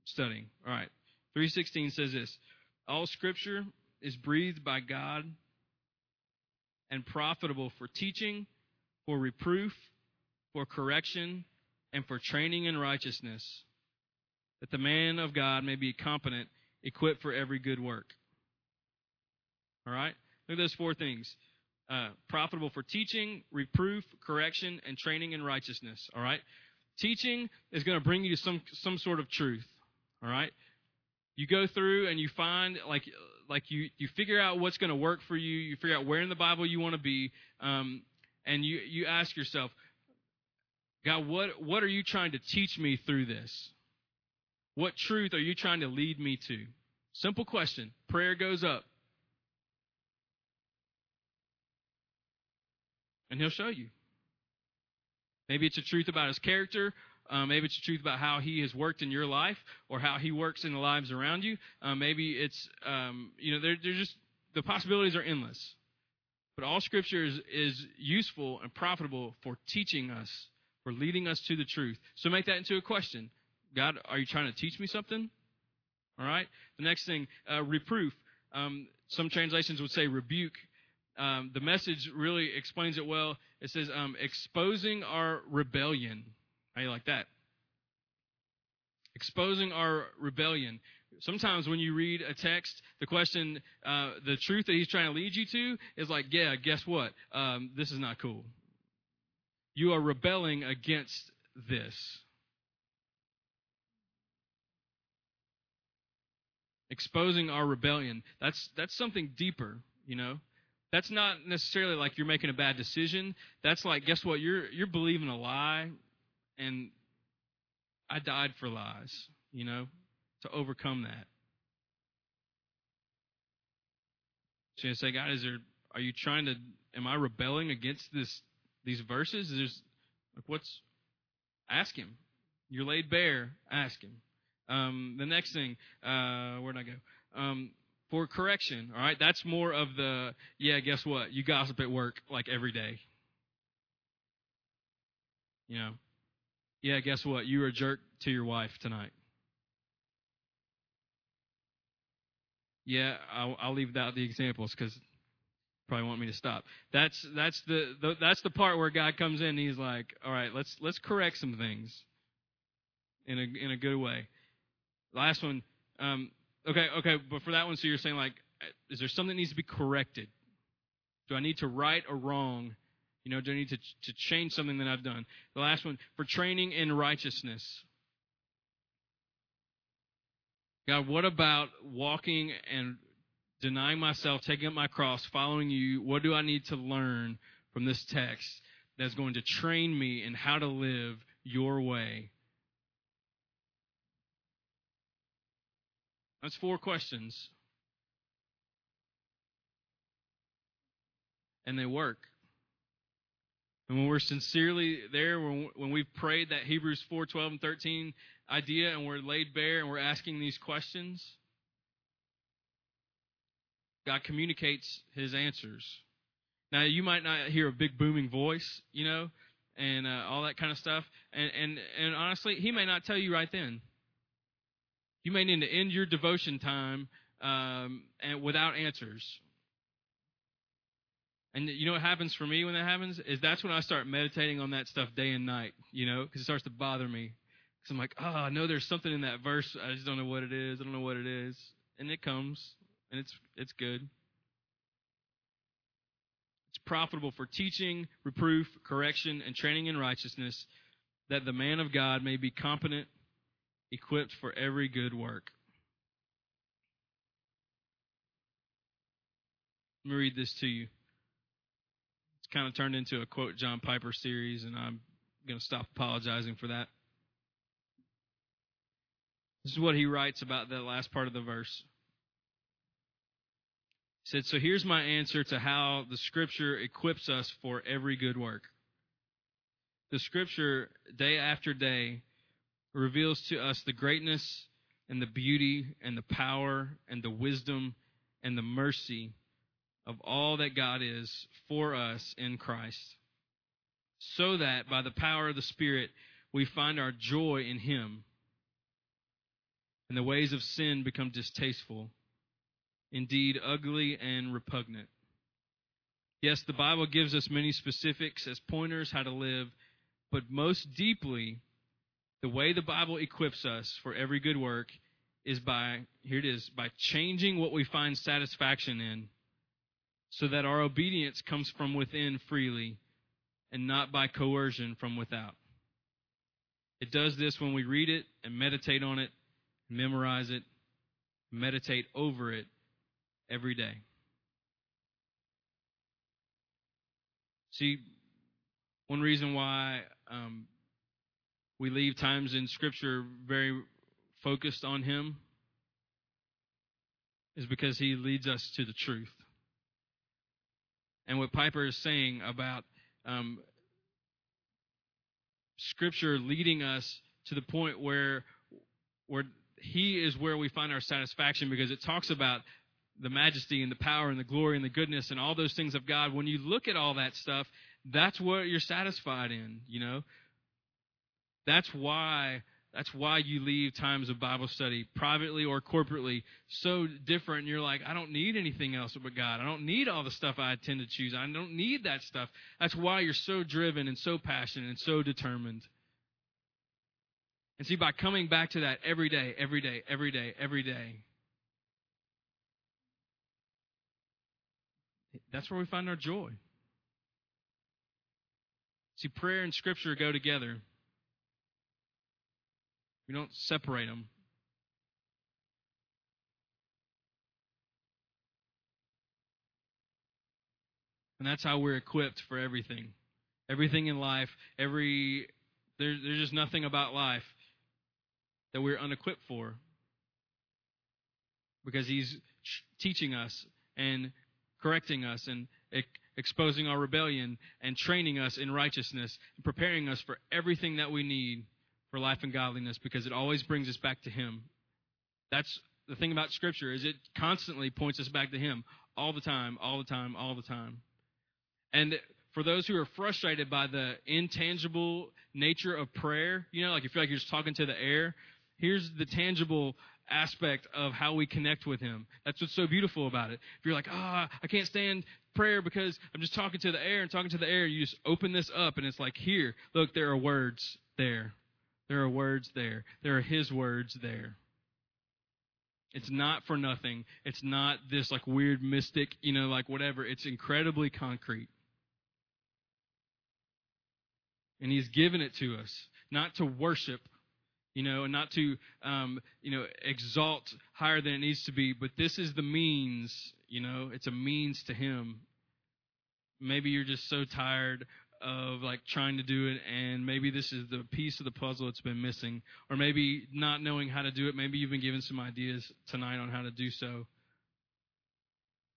[0.06, 0.48] studying.
[0.66, 0.90] All right,
[1.38, 2.38] 3.16 says this,
[2.88, 3.64] All scripture
[4.02, 5.24] is breathed by God
[6.90, 8.46] and profitable for teaching,
[9.06, 9.74] for reproof,
[10.54, 11.46] for correction,
[11.94, 13.44] and for training in righteousness
[14.62, 16.48] that the man of God may be competent,
[16.84, 18.06] equipped for every good work.
[19.86, 20.14] All right?
[20.52, 21.34] Look at those four things.
[21.90, 26.10] Uh, profitable for teaching, reproof, correction, and training in righteousness.
[26.14, 26.42] All right?
[27.00, 29.64] Teaching is going to bring you to some, some sort of truth.
[30.22, 30.52] All right?
[31.38, 33.04] You go through and you find, like,
[33.48, 35.58] like you, you figure out what's going to work for you.
[35.58, 37.32] You figure out where in the Bible you want to be.
[37.62, 38.02] Um,
[38.46, 39.72] and you, you ask yourself,
[41.06, 43.70] God, what, what are you trying to teach me through this?
[44.76, 46.66] What truth are you trying to lead me to?
[47.14, 47.94] Simple question.
[48.10, 48.84] Prayer goes up.
[53.32, 53.88] And he'll show you.
[55.50, 56.94] Maybe it's a truth about his character.
[57.30, 59.58] Uh, maybe it's a truth about how he has worked in your life
[59.90, 61.58] or how he works in the lives around you.
[61.82, 64.14] Uh, maybe it's, um, you know, they're, they're just,
[64.54, 65.76] the possibilities are endless.
[66.58, 70.30] But all scripture is, is useful and profitable for teaching us,
[70.84, 71.98] for leading us to the truth.
[72.16, 73.30] So make that into a question.
[73.74, 75.30] God, are you trying to teach me something?
[76.20, 76.48] All right.
[76.78, 78.14] The next thing, uh, reproof.
[78.54, 80.54] Um, some translations would say rebuke.
[81.18, 83.38] Um, the message really explains it well.
[83.60, 86.24] It says, um, exposing our rebellion.
[86.76, 87.26] How you like that?
[89.16, 90.80] Exposing our rebellion.
[91.20, 95.12] Sometimes when you read a text, the question, uh, the truth that he's trying to
[95.12, 97.12] lead you to is like, yeah, guess what?
[97.32, 98.44] Um, this is not cool.
[99.76, 101.32] You are rebelling against
[101.70, 101.96] this.
[106.92, 108.22] exposing our rebellion.
[108.40, 110.40] That's that's something deeper, you know.
[110.92, 113.36] That's not necessarily like you're making a bad decision.
[113.64, 114.40] That's like guess what?
[114.40, 115.90] You're you're believing a lie
[116.58, 116.90] and
[118.10, 119.86] I died for lies, you know,
[120.42, 121.28] to overcome that.
[124.78, 125.58] So you say, God, is there
[125.96, 126.56] are you trying to
[126.96, 128.42] am I rebelling against this
[128.84, 129.50] these verses?
[129.50, 129.82] Is there's
[130.36, 130.82] like what's
[131.70, 132.18] ask him.
[132.70, 134.18] You're laid bare, ask him.
[134.70, 136.94] Um, the next thing, uh, where'd I go?
[137.36, 137.72] Um,
[138.12, 139.18] for correction, all right?
[139.20, 141.32] That's more of the, yeah, guess what?
[141.32, 143.00] You gossip at work like every day,
[145.72, 145.92] You know,
[146.82, 147.46] yeah, guess what?
[147.46, 149.12] You were a jerk to your wife tonight.
[152.86, 154.94] Yeah, I'll, I'll leave out the examples because
[155.88, 156.66] probably want me to stop.
[156.92, 159.58] That's that's the, the that's the part where God comes in.
[159.58, 161.98] he's like, all right, let's let's correct some things
[163.26, 164.28] in a in a good way.
[165.14, 165.64] Last one,
[166.00, 166.32] um,
[166.68, 168.34] okay, okay, but for that one, so you're saying like,
[168.90, 170.28] is there something that needs to be corrected?
[171.30, 172.76] Do I need to right or wrong?
[173.24, 175.26] You know, do I need to to change something that I've done?
[175.56, 177.64] The last one for training in righteousness.
[180.88, 182.98] God, what about walking and
[183.62, 186.02] denying myself, taking up my cross, following you?
[186.02, 187.38] What do I need to learn
[187.74, 188.62] from this text
[188.98, 192.32] that's going to train me in how to live your way?
[196.42, 197.50] That's four questions.
[201.66, 202.18] And they work.
[203.88, 208.14] And when we're sincerely there, when, when we've prayed that Hebrews 4 12 and 13
[208.50, 211.24] idea and we're laid bare and we're asking these questions,
[214.08, 215.86] God communicates his answers.
[216.72, 219.30] Now, you might not hear a big booming voice, you know,
[219.78, 221.04] and uh, all that kind of stuff.
[221.34, 223.82] And, and, and honestly, he may not tell you right then.
[225.24, 227.08] You may need to end your devotion time
[227.42, 229.24] um, and without answers.
[231.54, 234.08] And you know what happens for me when that happens is that's when I start
[234.08, 237.34] meditating on that stuff day and night, you know, because it starts to bother me.
[237.82, 239.68] Because I'm like, oh, I know there's something in that verse.
[239.84, 240.80] I just don't know what it is.
[240.80, 241.58] I don't know what it is.
[242.00, 242.64] And it comes,
[243.12, 244.02] and it's it's good.
[246.70, 250.66] It's profitable for teaching, reproof, correction, and training in righteousness,
[251.30, 253.08] that the man of God may be competent
[253.92, 255.52] equipped for every good work.
[260.06, 260.88] Let me read this to you.
[262.40, 265.00] It's kind of turned into a quote John Piper series, and I'm
[265.48, 266.88] going to stop apologizing for that.
[269.64, 271.84] This is what he writes about the last part of the verse.
[274.24, 278.38] He said, So here's my answer to how the Scripture equips us for every good
[278.38, 278.64] work.
[280.12, 282.24] The Scripture, day after day,
[282.94, 284.66] reveals to us the greatness
[285.10, 287.96] and the beauty and the power and the wisdom
[288.44, 289.34] and the mercy
[290.08, 293.16] of all that God is for us in Christ.
[294.38, 296.10] So that by the power of the Spirit,
[296.54, 298.24] we find our joy in Him.
[300.10, 302.10] And the ways of sin become distasteful,
[303.12, 305.08] indeed ugly and repugnant.
[306.42, 309.68] Yes, the Bible gives us many specifics as pointers how to live,
[310.32, 311.60] but most deeply,
[312.42, 314.88] the way the Bible equips us for every good work
[315.46, 319.28] is by, here it is, by changing what we find satisfaction in
[320.30, 322.98] so that our obedience comes from within freely
[323.72, 325.56] and not by coercion from without.
[327.00, 329.32] It does this when we read it and meditate on it,
[329.90, 330.64] memorize it,
[331.52, 332.66] meditate over it
[333.50, 333.94] every day.
[337.72, 337.98] See,
[339.08, 340.68] one reason why um,
[341.82, 343.82] we leave times in Scripture very
[344.44, 345.38] focused on Him
[347.58, 349.32] is because He leads us to the truth.
[351.28, 352.84] And what Piper is saying about
[353.26, 353.58] um,
[355.78, 358.44] Scripture leading us to the point where
[359.26, 359.46] where
[359.78, 362.62] He is where we find our satisfaction because it talks about
[363.20, 365.96] the majesty and the power and the glory and the goodness and all those things
[365.96, 366.32] of God.
[366.32, 367.66] When you look at all that stuff,
[368.06, 370.22] that's what you're satisfied in, you know.
[371.66, 372.62] That's why
[372.94, 377.66] that's why you leave times of Bible study, privately or corporately, so different.
[377.66, 379.62] You're like, I don't need anything else but God.
[379.62, 381.34] I don't need all the stuff I tend to choose.
[381.34, 382.50] I don't need that stuff.
[382.82, 385.84] That's why you're so driven and so passionate and so determined.
[387.80, 391.16] And see, by coming back to that every day, every day, every day, every day,
[395.54, 396.50] that's where we find our joy.
[399.16, 400.82] See, prayer and Scripture go together.
[403.28, 404.26] We don't separate them.
[411.40, 413.14] And that's how we're equipped for everything.
[413.68, 415.48] Everything in life, every
[415.98, 417.44] there, there's just nothing about life
[418.74, 419.76] that we're unequipped for.
[421.84, 422.38] Because he's
[423.00, 423.66] teaching us
[423.98, 424.32] and
[424.84, 425.68] correcting us and
[426.38, 431.24] exposing our rebellion and training us in righteousness and preparing us for everything that we
[431.24, 431.66] need
[432.12, 434.62] for life and godliness because it always brings us back to Him.
[435.52, 438.84] That's the thing about Scripture is it constantly points us back to Him
[439.18, 440.98] all the time, all the time, all the time.
[441.94, 442.16] And
[442.54, 447.10] for those who are frustrated by the intangible nature of prayer, you know, like you
[447.10, 448.36] feel like you're just talking to the air,
[448.78, 449.96] here's the tangible
[450.30, 452.28] aspect of how we connect with Him.
[452.46, 453.60] That's what's so beautiful about it.
[453.80, 457.06] If you're like, ah, oh, I can't stand prayer because I'm just talking to the
[457.06, 459.76] air and talking to the air, you just open this up and it's like, here,
[459.94, 461.54] look, there are words there.
[462.12, 463.06] There are words there.
[463.24, 464.58] There are His words there.
[466.14, 467.24] It's not for nothing.
[467.46, 470.26] It's not this like weird mystic, you know, like whatever.
[470.26, 471.70] It's incredibly concrete.
[474.82, 475.90] And He's given it to us,
[476.30, 477.22] not to worship,
[477.94, 481.94] you know, and not to, um, you know, exalt higher than it needs to be,
[481.94, 485.40] but this is the means, you know, it's a means to Him.
[486.60, 488.06] Maybe you're just so tired
[488.42, 491.86] of like trying to do it and maybe this is the piece of the puzzle
[491.86, 494.56] that's been missing or maybe not knowing how to do it.
[494.56, 497.26] Maybe you've been given some ideas tonight on how to do so.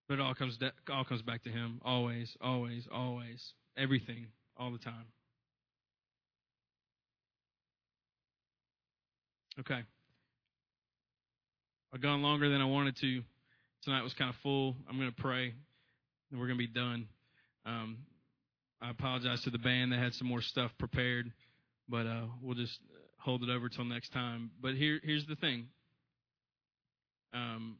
[0.07, 1.81] But it all comes de- all comes back to him.
[1.83, 3.53] Always always always.
[3.77, 4.27] Everything.
[4.57, 5.05] All the time.
[9.59, 9.81] Okay.
[11.93, 13.21] I've gone longer than i wanted to.
[13.83, 14.75] Tonight was kind of full.
[14.89, 15.53] I'm going to pray
[16.29, 17.07] and we're going to be done.
[17.65, 17.97] Um,
[18.81, 19.91] I apologize to the band.
[19.91, 21.31] They had some more stuff prepared,
[21.87, 22.79] but uh, we'll just
[23.19, 24.51] hold it over till next time.
[24.61, 25.67] But here, here's the thing.
[27.33, 27.77] Um,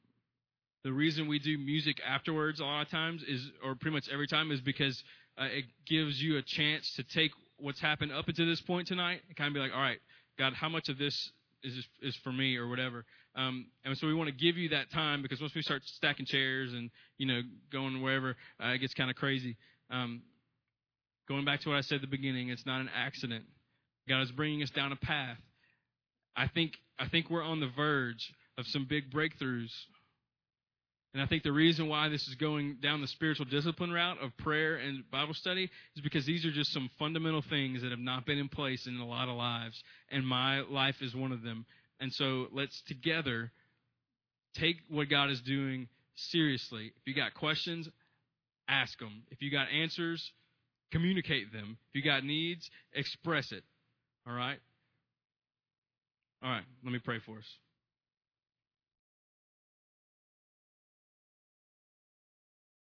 [0.83, 4.27] the reason we do music afterwards a lot of times is, or pretty much every
[4.27, 5.01] time, is because
[5.37, 9.21] uh, it gives you a chance to take what's happened up until this point tonight
[9.27, 9.99] and kind of be like, all right,
[10.37, 11.31] God, how much of this
[11.63, 13.05] is is for me or whatever.
[13.35, 16.25] Um, and so we want to give you that time because once we start stacking
[16.25, 17.41] chairs and you know
[17.71, 19.57] going wherever, uh, it gets kind of crazy.
[19.89, 20.21] Um,
[21.27, 23.45] Going back to what I said at the beginning, it's not an accident.
[24.07, 25.37] God is bringing us down a path.
[26.35, 29.71] I think I think we're on the verge of some big breakthroughs.
[31.13, 34.35] And I think the reason why this is going down the spiritual discipline route of
[34.37, 38.25] prayer and Bible study is because these are just some fundamental things that have not
[38.25, 39.81] been in place in a lot of lives.
[40.11, 41.65] And my life is one of them.
[42.01, 43.51] And so let's together
[44.55, 46.91] take what God is doing seriously.
[46.97, 47.87] If you got questions,
[48.67, 49.23] ask them.
[49.31, 50.31] If you got answers,
[50.91, 51.77] communicate them.
[51.93, 53.63] If you got needs, express it.
[54.27, 54.59] All right?
[56.43, 57.45] All right, let me pray for us.